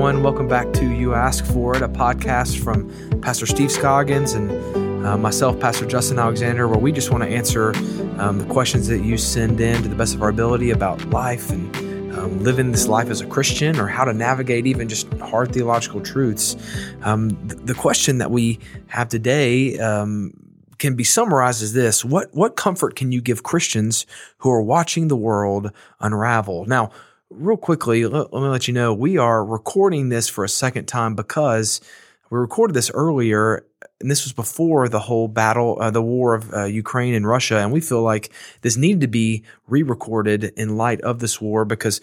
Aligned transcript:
everyone. 0.00 0.22
Welcome 0.22 0.48
back 0.48 0.72
to 0.72 0.90
You 0.90 1.12
Ask 1.12 1.44
For 1.44 1.76
It, 1.76 1.82
a 1.82 1.88
podcast 1.88 2.64
from 2.64 3.20
Pastor 3.20 3.44
Steve 3.44 3.70
Scoggins 3.70 4.32
and 4.32 5.04
uh, 5.04 5.18
myself, 5.18 5.60
Pastor 5.60 5.84
Justin 5.84 6.18
Alexander, 6.18 6.66
where 6.66 6.78
we 6.78 6.90
just 6.90 7.10
want 7.10 7.22
to 7.22 7.28
answer 7.28 7.74
um, 8.16 8.38
the 8.38 8.46
questions 8.46 8.88
that 8.88 9.04
you 9.04 9.18
send 9.18 9.60
in 9.60 9.82
to 9.82 9.90
the 9.90 9.94
best 9.94 10.14
of 10.14 10.22
our 10.22 10.30
ability 10.30 10.70
about 10.70 11.04
life 11.10 11.50
and 11.50 11.76
um, 12.18 12.42
living 12.42 12.72
this 12.72 12.88
life 12.88 13.10
as 13.10 13.20
a 13.20 13.26
Christian 13.26 13.78
or 13.78 13.88
how 13.88 14.06
to 14.06 14.14
navigate 14.14 14.66
even 14.66 14.88
just 14.88 15.06
hard 15.18 15.52
theological 15.52 16.00
truths. 16.00 16.56
Um, 17.02 17.36
th- 17.50 17.60
the 17.66 17.74
question 17.74 18.16
that 18.18 18.30
we 18.30 18.58
have 18.86 19.10
today 19.10 19.78
um, 19.80 20.32
can 20.78 20.96
be 20.96 21.04
summarized 21.04 21.62
as 21.62 21.74
this 21.74 22.06
what, 22.06 22.34
what 22.34 22.56
comfort 22.56 22.96
can 22.96 23.12
you 23.12 23.20
give 23.20 23.42
Christians 23.42 24.06
who 24.38 24.50
are 24.50 24.62
watching 24.62 25.08
the 25.08 25.16
world 25.16 25.70
unravel? 26.00 26.64
Now, 26.64 26.90
real 27.30 27.56
quickly, 27.56 28.04
let, 28.06 28.32
let 28.32 28.42
me 28.42 28.48
let 28.48 28.68
you 28.68 28.74
know 28.74 28.92
we 28.92 29.16
are 29.16 29.44
recording 29.44 30.08
this 30.08 30.28
for 30.28 30.44
a 30.44 30.48
second 30.48 30.86
time 30.86 31.14
because 31.14 31.80
we 32.30 32.38
recorded 32.38 32.74
this 32.74 32.90
earlier 32.90 33.64
and 34.00 34.10
this 34.10 34.24
was 34.24 34.32
before 34.32 34.88
the 34.88 34.98
whole 34.98 35.28
battle, 35.28 35.76
uh, 35.80 35.90
the 35.90 36.02
war 36.02 36.34
of 36.34 36.52
uh, 36.54 36.64
Ukraine 36.64 37.14
and 37.14 37.26
Russia. 37.26 37.58
And 37.58 37.70
we 37.70 37.80
feel 37.80 38.02
like 38.02 38.32
this 38.62 38.76
needed 38.76 39.02
to 39.02 39.08
be 39.08 39.44
re 39.68 39.82
recorded 39.82 40.44
in 40.56 40.76
light 40.76 41.00
of 41.02 41.18
this 41.18 41.40
war 41.40 41.64
because 41.64 42.00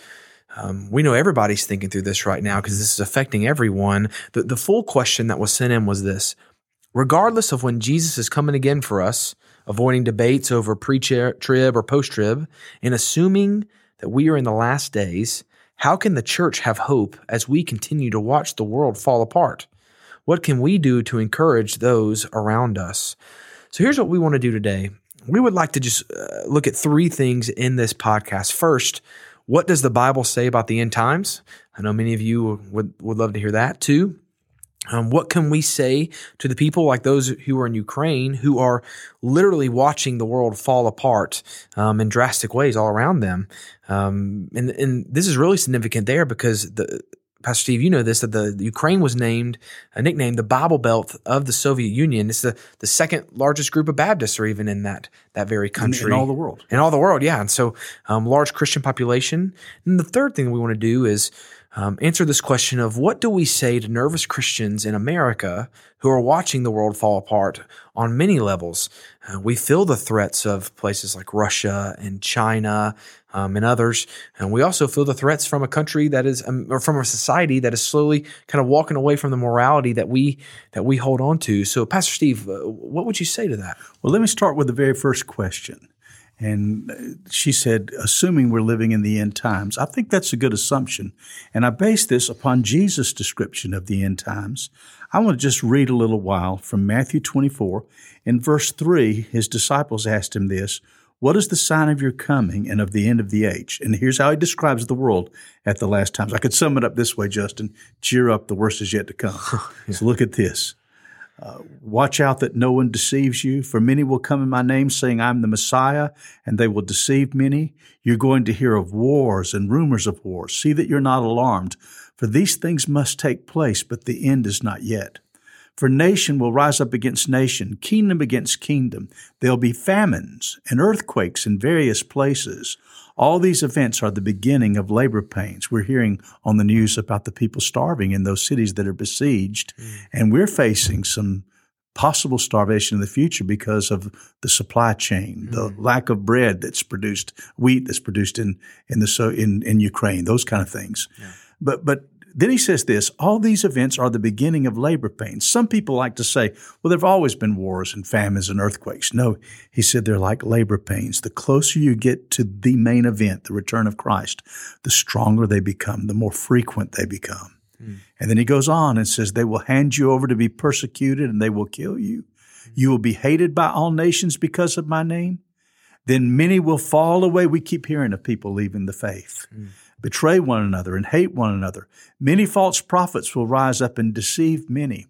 um, 0.55 0.89
we 0.91 1.03
know 1.03 1.13
everybody's 1.13 1.65
thinking 1.65 1.89
through 1.89 2.03
this 2.03 2.25
right 2.25 2.43
now 2.43 2.57
because 2.61 2.77
this 2.77 2.93
is 2.93 2.99
affecting 2.99 3.47
everyone. 3.47 4.09
The, 4.33 4.43
the 4.43 4.57
full 4.57 4.83
question 4.83 5.27
that 5.27 5.39
was 5.39 5.51
sent 5.51 5.73
in 5.73 5.85
was 5.85 6.03
this 6.03 6.35
Regardless 6.93 7.51
of 7.51 7.63
when 7.63 7.79
Jesus 7.79 8.17
is 8.17 8.29
coming 8.29 8.55
again 8.55 8.81
for 8.81 9.01
us, 9.01 9.35
avoiding 9.67 10.03
debates 10.03 10.51
over 10.51 10.75
pre 10.75 10.99
trib 10.99 11.75
or 11.75 11.83
post 11.83 12.11
trib, 12.11 12.47
and 12.81 12.93
assuming 12.93 13.65
that 13.99 14.09
we 14.09 14.29
are 14.29 14.37
in 14.37 14.43
the 14.43 14.51
last 14.51 14.93
days, 14.93 15.43
how 15.77 15.95
can 15.95 16.15
the 16.15 16.21
church 16.21 16.59
have 16.61 16.77
hope 16.77 17.15
as 17.29 17.47
we 17.47 17.63
continue 17.63 18.09
to 18.09 18.19
watch 18.19 18.55
the 18.55 18.63
world 18.63 18.97
fall 18.97 19.21
apart? 19.21 19.67
What 20.25 20.43
can 20.43 20.59
we 20.59 20.77
do 20.77 21.03
to 21.03 21.19
encourage 21.19 21.75
those 21.75 22.25
around 22.33 22.77
us? 22.77 23.15
So 23.71 23.83
here's 23.83 23.97
what 23.97 24.09
we 24.09 24.19
want 24.19 24.33
to 24.33 24.39
do 24.39 24.51
today. 24.51 24.89
We 25.27 25.39
would 25.39 25.53
like 25.53 25.73
to 25.73 25.79
just 25.79 26.03
uh, 26.11 26.47
look 26.47 26.67
at 26.67 26.75
three 26.75 27.09
things 27.09 27.49
in 27.49 27.75
this 27.75 27.93
podcast. 27.93 28.53
First, 28.53 29.01
what 29.45 29.67
does 29.67 29.81
the 29.81 29.89
Bible 29.89 30.23
say 30.23 30.47
about 30.47 30.67
the 30.67 30.79
end 30.79 30.91
times? 30.91 31.41
I 31.77 31.81
know 31.81 31.93
many 31.93 32.13
of 32.13 32.21
you 32.21 32.59
would, 32.71 32.93
would 33.01 33.17
love 33.17 33.33
to 33.33 33.39
hear 33.39 33.51
that. 33.51 33.79
Two, 33.79 34.19
um, 34.91 35.09
what 35.09 35.29
can 35.29 35.49
we 35.49 35.61
say 35.61 36.09
to 36.39 36.47
the 36.47 36.55
people 36.55 36.85
like 36.85 37.03
those 37.03 37.27
who 37.27 37.59
are 37.59 37.67
in 37.67 37.73
Ukraine 37.73 38.33
who 38.33 38.59
are 38.59 38.83
literally 39.21 39.69
watching 39.69 40.17
the 40.17 40.25
world 40.25 40.57
fall 40.57 40.87
apart 40.87 41.43
um, 41.75 41.99
in 41.99 42.09
drastic 42.09 42.53
ways 42.53 42.75
all 42.75 42.87
around 42.87 43.19
them? 43.19 43.47
Um, 43.89 44.49
and, 44.55 44.69
and 44.71 45.05
this 45.09 45.27
is 45.27 45.37
really 45.37 45.57
significant 45.57 46.07
there 46.07 46.25
because 46.25 46.71
the 46.73 47.01
Pastor 47.43 47.61
Steve, 47.61 47.81
you 47.81 47.89
know 47.89 48.03
this 48.03 48.21
that 48.21 48.31
the, 48.31 48.55
Ukraine 48.59 48.99
was 48.99 49.15
named 49.15 49.57
a 49.93 50.01
nickname 50.01 50.33
the 50.33 50.43
Bible 50.43 50.79
Belt 50.79 51.15
of 51.25 51.45
the 51.45 51.53
Soviet 51.53 51.89
Union. 51.89 52.29
It's 52.29 52.41
the, 52.41 52.57
the 52.79 52.87
second 52.87 53.27
largest 53.31 53.71
group 53.71 53.87
of 53.87 53.95
Baptists, 53.95 54.39
or 54.39 54.45
even 54.45 54.67
in 54.67 54.83
that 54.83 55.07
that 55.33 55.47
very 55.47 55.69
country, 55.69 56.07
in, 56.07 56.13
in 56.13 56.19
all 56.19 56.25
the 56.25 56.33
world, 56.33 56.65
in 56.69 56.79
all 56.79 56.91
the 56.91 56.97
world, 56.97 57.21
yeah. 57.21 57.39
And 57.39 57.49
so, 57.49 57.75
um, 58.07 58.25
large 58.25 58.53
Christian 58.53 58.81
population. 58.81 59.53
And 59.85 59.99
the 59.99 60.03
third 60.03 60.35
thing 60.35 60.51
we 60.51 60.59
want 60.59 60.73
to 60.73 60.79
do 60.79 61.05
is 61.05 61.31
um, 61.77 61.99
answer 62.01 62.25
this 62.25 62.41
question 62.41 62.79
of 62.79 62.97
what 62.97 63.21
do 63.21 63.29
we 63.29 63.45
say 63.45 63.79
to 63.79 63.87
nervous 63.87 64.25
Christians 64.25 64.83
in 64.83 64.95
America 64.95 65.69
who 65.99 66.09
are 66.09 66.19
watching 66.19 66.63
the 66.63 66.71
world 66.71 66.97
fall 66.97 67.19
apart 67.19 67.61
on 67.95 68.17
many 68.17 68.39
levels? 68.39 68.89
Uh, 69.27 69.39
we 69.39 69.55
feel 69.55 69.85
the 69.85 69.95
threats 69.95 70.43
of 70.43 70.75
places 70.75 71.15
like 71.15 71.35
Russia 71.35 71.95
and 71.99 72.19
China 72.19 72.95
um, 73.31 73.55
and 73.55 73.63
others, 73.63 74.07
and 74.39 74.51
we 74.51 74.63
also 74.63 74.87
feel 74.87 75.05
the 75.05 75.13
threats 75.13 75.45
from 75.45 75.61
a 75.61 75.67
country 75.67 76.07
that 76.07 76.25
is, 76.25 76.45
um, 76.47 76.65
or 76.71 76.79
from 76.79 76.97
a 76.97 77.05
society 77.05 77.59
that 77.59 77.75
is 77.75 77.81
slowly 77.81 78.25
kind 78.47 78.59
of 78.59 78.65
walking 78.65 78.97
away 78.97 79.15
from 79.15 79.29
the 79.29 79.37
morality 79.37 79.93
that 79.93 80.09
we 80.09 80.39
that 80.71 80.83
we 80.83 80.97
hold 80.97 81.21
on 81.21 81.37
to. 81.37 81.63
So, 81.63 81.85
Pastor 81.85 82.13
Steve, 82.13 82.49
uh, 82.49 82.67
what 82.67 83.05
would 83.05 83.19
you 83.19 83.25
say 83.27 83.47
to 83.47 83.57
that? 83.57 83.77
Well, 84.01 84.11
let 84.11 84.21
me 84.21 84.27
start 84.27 84.55
with 84.55 84.65
the 84.65 84.73
very 84.73 84.95
first 84.95 85.27
question. 85.27 85.89
And 86.39 86.91
uh, 86.91 86.95
she 87.31 87.51
said, 87.51 87.91
assuming 87.99 88.49
we're 88.49 88.61
living 88.61 88.91
in 88.91 89.01
the 89.01 89.19
end 89.19 89.35
times. 89.35 89.77
I 89.77 89.85
think 89.85 90.09
that's 90.09 90.33
a 90.33 90.37
good 90.37 90.53
assumption. 90.53 91.13
And 91.53 91.65
I 91.65 91.71
base 91.71 92.05
this 92.05 92.29
upon 92.29 92.63
Jesus' 92.63 93.13
description 93.13 93.73
of 93.73 93.87
the 93.87 94.03
end 94.03 94.19
times. 94.19 94.69
I 95.11 95.19
want 95.19 95.39
to 95.39 95.41
just 95.41 95.63
read 95.63 95.89
a 95.89 95.95
little 95.95 96.21
while 96.21 96.57
from 96.57 96.85
Matthew 96.85 97.19
24. 97.19 97.85
In 98.25 98.39
verse 98.39 98.71
3, 98.71 99.21
his 99.21 99.47
disciples 99.47 100.05
asked 100.05 100.35
him 100.35 100.47
this 100.47 100.79
What 101.19 101.35
is 101.35 101.47
the 101.47 101.55
sign 101.55 101.89
of 101.89 102.01
your 102.01 102.11
coming 102.11 102.69
and 102.69 102.79
of 102.79 102.91
the 102.91 103.07
end 103.07 103.19
of 103.19 103.31
the 103.31 103.45
age? 103.45 103.79
And 103.83 103.95
here's 103.95 104.19
how 104.19 104.29
he 104.29 104.37
describes 104.37 104.85
the 104.85 104.93
world 104.93 105.31
at 105.65 105.79
the 105.79 105.87
last 105.87 106.13
times. 106.13 106.33
I 106.33 106.39
could 106.39 106.53
sum 106.53 106.77
it 106.77 106.83
up 106.83 106.95
this 106.95 107.17
way, 107.17 107.27
Justin 107.29 107.73
cheer 108.01 108.29
up, 108.29 108.47
the 108.47 108.55
worst 108.55 108.81
is 108.81 108.93
yet 108.93 109.07
to 109.07 109.13
come. 109.13 109.39
yeah. 109.87 109.93
So 109.95 110.05
look 110.05 110.21
at 110.21 110.33
this. 110.33 110.75
Uh, 111.39 111.59
watch 111.81 112.19
out 112.19 112.39
that 112.39 112.55
no 112.55 112.71
one 112.71 112.89
deceives 112.89 113.43
you, 113.43 113.61
for 113.61 113.79
many 113.79 114.03
will 114.03 114.19
come 114.19 114.41
in 114.41 114.49
my 114.49 114.63
name 114.63 114.89
saying, 114.89 115.21
I'm 115.21 115.41
the 115.41 115.47
Messiah, 115.47 116.09
and 116.45 116.57
they 116.57 116.67
will 116.67 116.81
deceive 116.81 117.35
many. 117.35 117.75
You're 118.01 118.17
going 118.17 118.43
to 118.45 118.53
hear 118.53 118.75
of 118.75 118.91
wars 118.91 119.53
and 119.53 119.71
rumors 119.71 120.07
of 120.07 120.23
wars. 120.25 120.55
See 120.55 120.73
that 120.73 120.87
you're 120.87 120.99
not 120.99 121.21
alarmed, 121.21 121.75
for 122.15 122.25
these 122.25 122.55
things 122.55 122.87
must 122.87 123.19
take 123.19 123.45
place, 123.45 123.83
but 123.83 124.05
the 124.05 124.27
end 124.27 124.47
is 124.47 124.63
not 124.63 124.81
yet. 124.81 125.19
For 125.77 125.87
nation 125.87 126.39
will 126.39 126.51
rise 126.51 126.81
up 126.81 126.91
against 126.91 127.29
nation, 127.29 127.77
kingdom 127.79 128.19
against 128.19 128.61
kingdom. 128.61 129.09
There'll 129.39 129.57
be 129.57 129.73
famines 129.73 130.59
and 130.69 130.81
earthquakes 130.81 131.45
in 131.45 131.59
various 131.59 132.01
places. 132.01 132.77
All 133.15 133.39
these 133.39 133.61
events 133.61 134.01
are 134.01 134.09
the 134.09 134.19
beginning 134.19 134.75
of 134.75 134.89
labor 134.89 135.21
pains. 135.21 135.69
We're 135.69 135.83
hearing 135.83 136.19
on 136.43 136.57
the 136.57 136.63
news 136.63 136.97
about 136.97 137.25
the 137.25 137.31
people 137.31 137.61
starving 137.61 138.11
in 138.11 138.23
those 138.23 138.45
cities 138.45 138.73
that 138.73 138.87
are 138.87 138.93
besieged, 138.93 139.75
mm. 139.77 139.99
and 140.11 140.33
we're 140.33 140.47
facing 140.47 141.03
some 141.03 141.43
possible 141.93 142.37
starvation 142.37 142.95
in 142.95 143.01
the 143.01 143.07
future 143.07 143.43
because 143.43 143.89
of 143.89 144.11
the 144.41 144.49
supply 144.49 144.93
chain, 144.93 145.47
mm. 145.49 145.51
the 145.51 145.73
lack 145.79 146.09
of 146.09 146.25
bread 146.25 146.61
that's 146.61 146.83
produced, 146.83 147.33
wheat 147.57 147.85
that's 147.85 147.99
produced 147.99 148.39
in 148.39 148.59
in 148.87 148.99
the 148.99 149.07
so 149.07 149.29
in 149.29 149.61
in 149.63 149.79
Ukraine, 149.79 150.25
those 150.25 150.43
kind 150.43 150.61
of 150.61 150.69
things. 150.69 151.07
Yeah. 151.19 151.31
But 151.61 151.85
but 151.85 152.03
then 152.37 152.51
he 152.51 152.57
says 152.57 152.85
this 152.85 153.09
all 153.17 153.39
these 153.39 153.65
events 153.65 153.97
are 153.97 154.11
the 154.11 154.19
beginning 154.19 154.67
of 154.67 154.77
labor 154.77 155.09
pains. 155.09 155.45
Some 155.45 155.67
people 155.67 155.95
like 155.95 156.15
to 156.17 156.23
say, 156.23 156.51
well, 156.81 156.89
there 156.89 156.97
have 156.97 157.03
always 157.03 157.33
been 157.33 157.55
wars 157.55 157.95
and 157.95 158.05
famines 158.05 158.47
and 158.47 158.61
earthquakes. 158.61 159.11
No, 159.11 159.37
he 159.71 159.81
said 159.81 160.05
they're 160.05 160.19
like 160.19 160.43
labor 160.43 160.77
pains. 160.77 161.21
The 161.21 161.31
closer 161.31 161.79
you 161.79 161.95
get 161.95 162.29
to 162.31 162.43
the 162.43 162.75
main 162.75 163.05
event, 163.05 163.45
the 163.45 163.53
return 163.53 163.87
of 163.87 163.97
Christ, 163.97 164.43
the 164.83 164.91
stronger 164.91 165.47
they 165.47 165.59
become, 165.59 166.05
the 166.05 166.13
more 166.13 166.31
frequent 166.31 166.91
they 166.91 167.07
become. 167.07 167.57
Mm. 167.81 167.97
And 168.19 168.29
then 168.29 168.37
he 168.37 168.45
goes 168.45 168.69
on 168.69 168.99
and 168.99 169.07
says, 169.07 169.33
they 169.33 169.43
will 169.43 169.59
hand 169.59 169.97
you 169.97 170.11
over 170.11 170.27
to 170.27 170.35
be 170.35 170.47
persecuted 170.47 171.31
and 171.31 171.41
they 171.41 171.49
will 171.49 171.65
kill 171.65 171.97
you. 171.97 172.21
Mm. 172.21 172.71
You 172.75 172.89
will 172.91 172.99
be 172.99 173.13
hated 173.13 173.55
by 173.55 173.69
all 173.69 173.89
nations 173.89 174.37
because 174.37 174.77
of 174.77 174.87
my 174.87 175.01
name. 175.01 175.39
Then 176.05 176.37
many 176.37 176.59
will 176.59 176.77
fall 176.77 177.23
away. 177.23 177.47
We 177.47 177.61
keep 177.61 177.87
hearing 177.87 178.13
of 178.13 178.23
people 178.23 178.53
leaving 178.53 178.85
the 178.85 178.93
faith. 178.93 179.47
Mm 179.53 179.69
betray 180.01 180.39
one 180.39 180.63
another, 180.63 180.95
and 180.95 181.05
hate 181.05 181.33
one 181.33 181.53
another. 181.53 181.87
Many 182.19 182.45
false 182.45 182.81
prophets 182.81 183.35
will 183.35 183.47
rise 183.47 183.81
up 183.81 183.97
and 183.97 184.13
deceive 184.13 184.69
many. 184.69 185.07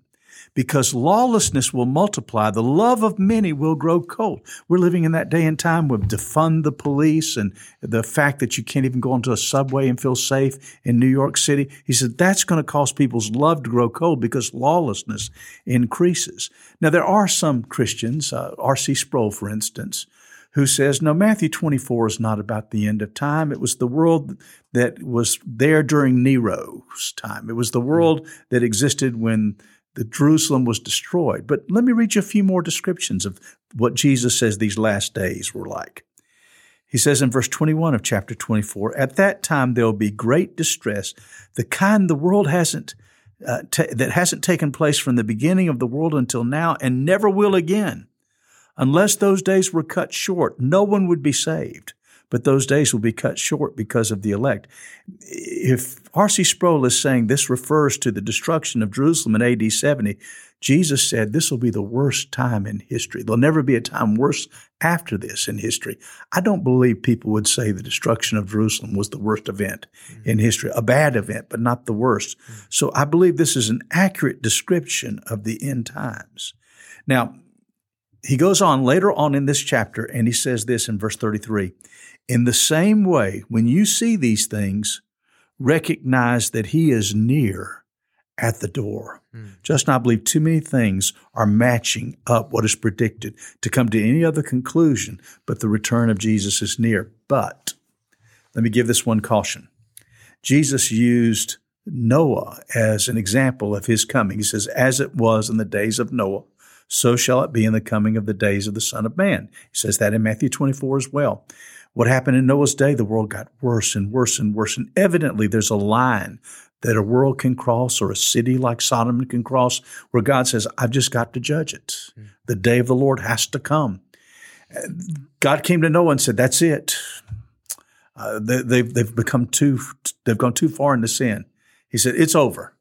Because 0.54 0.94
lawlessness 0.94 1.72
will 1.72 1.86
multiply, 1.86 2.50
the 2.50 2.64
love 2.64 3.04
of 3.04 3.20
many 3.20 3.54
will 3.54 3.76
grow 3.76 4.02
cold. 4.02 4.42
We're 4.68 4.80
living 4.80 5.04
in 5.04 5.12
that 5.12 5.30
day 5.30 5.46
and 5.46 5.58
time 5.58 5.88
with 5.88 6.10
defund 6.10 6.64
the 6.64 6.72
police 6.72 7.38
and 7.38 7.54
the 7.82 8.02
fact 8.02 8.40
that 8.40 8.58
you 8.58 8.64
can't 8.64 8.86
even 8.86 9.00
go 9.00 9.12
onto 9.12 9.32
a 9.32 9.38
subway 9.38 9.88
and 9.88 10.02
feel 10.02 10.16
safe 10.16 10.80
in 10.84 10.98
New 10.98 11.08
York 11.08 11.38
City. 11.38 11.70
He 11.86 11.94
said 11.94 12.18
that's 12.18 12.44
going 12.44 12.58
to 12.58 12.64
cause 12.64 12.92
people's 12.92 13.30
love 13.32 13.64
to 13.64 13.70
grow 13.70 13.88
cold 13.88 14.20
because 14.20 14.52
lawlessness 14.52 15.30
increases. 15.68 16.50
Now, 16.82 16.90
there 16.90 17.06
are 17.06 17.28
some 17.28 17.64
Christians, 17.64 18.34
uh, 18.34 18.56
R.C. 18.58 18.96
Sproul, 18.96 19.30
for 19.30 19.50
instance, 19.50 20.08
who 20.58 20.66
says, 20.66 21.04
no, 21.04 21.14
Matthew 21.14 21.50
24 21.50 22.08
is 22.08 22.20
not 22.20 22.40
about 22.40 22.72
the 22.72 22.88
end 22.88 23.04
of 23.04 23.14
time. 23.14 23.52
It 23.52 23.60
was 23.60 23.76
the 23.76 23.86
world 23.86 24.42
that 24.74 25.04
was 25.04 25.38
there 25.46 25.84
during 25.84 26.24
Nero's 26.24 27.14
time. 27.16 27.48
It 27.48 27.54
was 27.54 27.70
the 27.70 27.80
world 27.80 28.28
that 28.50 28.64
existed 28.64 29.22
when 29.22 29.58
the 29.94 30.04
Jerusalem 30.04 30.66
was 30.66 30.80
destroyed. 30.80 31.46
But 31.46 31.66
let 31.70 31.84
me 31.84 31.92
read 31.92 32.16
you 32.16 32.20
a 32.20 32.24
few 32.24 32.44
more 32.44 32.64
descriptions 32.64 33.24
of 33.24 33.40
what 33.76 33.94
Jesus 33.94 34.40
says 34.40 34.58
these 34.58 34.80
last 34.80 35.14
days 35.14 35.54
were 35.54 35.68
like. 35.68 36.06
He 36.88 36.98
says 36.98 37.22
in 37.22 37.30
verse 37.30 37.48
21 37.48 37.94
of 37.94 38.02
chapter 38.02 38.34
24, 38.34 38.98
At 38.98 39.16
that 39.18 39.44
time 39.44 39.76
there 39.76 39.86
will 39.86 39.94
be 39.94 40.10
great 40.10 40.58
distress, 40.58 41.14
the 41.54 41.66
kind 41.66 42.10
the 42.10 42.16
world 42.16 42.48
hasn't, 42.48 42.96
uh, 43.48 43.62
t- 43.70 43.94
that 43.94 44.10
hasn't 44.10 44.44
taken 44.44 44.72
place 44.72 44.98
from 44.98 45.18
the 45.18 45.24
beginning 45.24 45.70
of 45.70 45.78
the 45.78 45.86
world 45.86 46.16
until 46.16 46.44
now 46.44 46.76
and 46.82 47.06
never 47.06 47.30
will 47.30 47.54
again. 47.54 48.08
Unless 48.78 49.16
those 49.16 49.42
days 49.42 49.74
were 49.74 49.84
cut 49.84 50.14
short, 50.14 50.60
no 50.60 50.84
one 50.84 51.08
would 51.08 51.24
be 51.24 51.34
saved. 51.34 51.94
but 52.30 52.44
those 52.44 52.66
days 52.66 52.94
will 52.94 53.00
be 53.00 53.14
cut 53.14 53.40
short 53.40 53.76
because 53.76 54.12
of 54.12 54.22
the 54.22 54.32
elect. 54.32 54.68
If 55.22 55.98
R.C. 56.14 56.44
Sproul 56.44 56.86
is 56.86 57.00
saying 57.00 57.28
this 57.28 57.50
refers 57.50 57.98
to 58.00 58.12
the 58.12 58.22
destruction 58.22 58.84
of 58.84 58.92
Jerusalem 58.92 59.36
in 59.36 59.42
AD 59.42 59.72
70, 59.72 60.18
Jesus 60.60 61.08
said 61.08 61.32
this 61.32 61.52
will 61.52 61.58
be 61.58 61.70
the 61.70 61.82
worst 61.82 62.32
time 62.32 62.66
in 62.66 62.82
history. 62.88 63.24
There'll 63.24 63.38
never 63.38 63.62
be 63.64 63.76
a 63.76 63.82
time 63.82 64.16
worse 64.16 64.48
after 64.82 65.18
this 65.18 65.48
in 65.48 65.60
history. 65.60 65.98
I 66.32 66.42
don't 66.42 66.64
believe 66.64 67.02
people 67.02 67.32
would 67.32 67.48
say 67.48 67.72
the 67.72 67.84
destruction 67.84 68.38
of 68.38 68.50
Jerusalem 68.50 68.96
was 68.96 69.10
the 69.10 69.20
worst 69.20 69.48
event 69.48 69.88
mm-hmm. 70.12 70.30
in 70.30 70.40
history, 70.40 70.72
a 70.76 70.82
bad 70.82 71.16
event, 71.16 71.48
but 71.50 71.60
not 71.60 71.86
the 71.86 71.94
worst. 71.94 72.38
Mm-hmm. 72.40 72.62
So 72.70 72.92
I 72.94 73.06
believe 73.06 73.38
this 73.38 73.56
is 73.56 73.70
an 73.70 73.82
accurate 73.92 74.42
description 74.42 75.20
of 75.28 75.44
the 75.44 75.60
end 75.62 75.86
times. 75.86 76.54
Now, 77.06 77.36
he 78.24 78.38
goes 78.38 78.62
on 78.62 78.84
later 78.84 79.12
on 79.12 79.36
in 79.36 79.46
this 79.46 79.60
chapter 79.60 80.04
and 80.04 80.28
he 80.28 80.34
says 80.34 80.66
this 80.66 80.88
in 80.88 80.98
verse 80.98 81.16
33 81.16 81.74
In 82.28 82.44
the 82.44 82.54
same 82.54 83.04
way, 83.04 83.44
when 83.48 83.68
you 83.68 83.86
see 83.86 84.16
these 84.16 84.48
things, 84.48 85.02
recognize 85.60 86.52
that 86.52 86.68
he 86.68 86.92
is 86.92 87.16
near 87.16 87.84
at 88.38 88.60
the 88.60 88.68
door. 88.68 89.22
Mm. 89.36 89.62
Just 89.64 89.90
I 89.90 89.98
believe 89.98 90.24
too 90.24 90.40
many 90.40 90.60
things 90.60 91.14
are 91.34 91.48
matching 91.48 92.18
up 92.28 92.52
what 92.52 92.66
is 92.66 92.76
predicted 92.76 93.36
to 93.62 93.70
come 93.70 93.90
to 93.90 94.10
any 94.10 94.24
other 94.24 94.44
conclusion, 94.44 95.20
but 95.46 95.60
the 95.60 95.70
return 95.70 96.10
of 96.10 96.20
Jesus 96.20 96.62
is 96.62 96.78
near. 96.78 97.12
But 97.28 97.74
let 98.54 98.64
me 98.64 98.70
give 98.70 98.88
this 98.88 99.06
one 99.06 99.22
caution. 99.22 99.70
Jesus 100.44 100.92
used 100.92 101.58
Noah 101.86 102.62
as 102.76 103.08
an 103.08 103.18
example 103.18 103.76
of 103.76 103.86
his 103.86 104.06
coming. 104.06 104.38
He 104.38 104.44
says, 104.44 104.68
as 104.68 105.00
it 105.00 105.16
was 105.16 105.50
in 105.50 105.58
the 105.58 105.66
days 105.66 106.00
of 106.00 106.12
Noah, 106.12 106.44
so 106.88 107.16
shall 107.16 107.44
it 107.44 107.52
be 107.52 107.66
in 107.66 107.74
the 107.74 107.82
coming 107.82 108.18
of 108.18 108.26
the 108.26 108.34
days 108.34 108.68
of 108.68 108.74
the 108.74 108.82
Son 108.82 109.06
of 109.06 109.18
Man. 109.18 109.50
He 109.52 109.76
says 109.76 109.98
that 109.98 110.14
in 110.14 110.24
Matthew 110.24 110.50
24 110.50 110.98
as 110.98 111.12
well. 111.12 111.46
What 111.94 112.08
happened 112.08 112.38
in 112.38 112.46
Noah's 112.46 112.76
day, 112.76 112.94
the 112.94 113.04
world 113.04 113.30
got 113.30 113.52
worse 113.62 113.96
and 113.96 114.12
worse 114.12 114.40
and 114.40 114.54
worse. 114.54 114.78
And 114.78 114.92
evidently, 114.96 115.48
there's 115.48 115.72
a 115.72 115.76
line 115.76 116.40
that 116.82 116.96
a 116.96 117.02
world 117.02 117.40
can 117.40 117.56
cross 117.56 118.02
or 118.02 118.12
a 118.12 118.16
city 118.16 118.58
like 118.58 118.82
Sodom 118.82 119.26
can 119.26 119.44
cross 119.44 119.80
where 120.12 120.22
God 120.22 120.48
says, 120.48 120.68
I've 120.78 120.92
just 120.92 121.12
got 121.12 121.34
to 121.34 121.40
judge 121.40 121.74
it. 121.74 121.96
Mm. 122.18 122.28
The 122.46 122.56
day 122.56 122.80
of 122.80 122.88
the 122.88 122.96
Lord 122.96 123.22
has 123.22 123.48
to 123.48 123.60
come. 123.60 124.02
God 125.40 125.64
came 125.64 125.82
to 125.82 125.90
Noah 125.90 126.12
and 126.12 126.22
said, 126.22 126.38
That's 126.38 126.62
it. 126.62 126.96
Uh, 128.16 128.40
they, 128.40 128.62
they've, 128.62 128.94
they've 128.94 129.16
become 129.16 129.48
too, 129.48 129.80
they've 130.26 130.38
gone 130.38 130.54
too 130.54 130.70
far 130.70 130.94
into 130.94 131.08
sin. 131.08 131.46
He 131.90 131.98
said, 131.98 132.16
It's 132.16 132.36
over. 132.36 132.77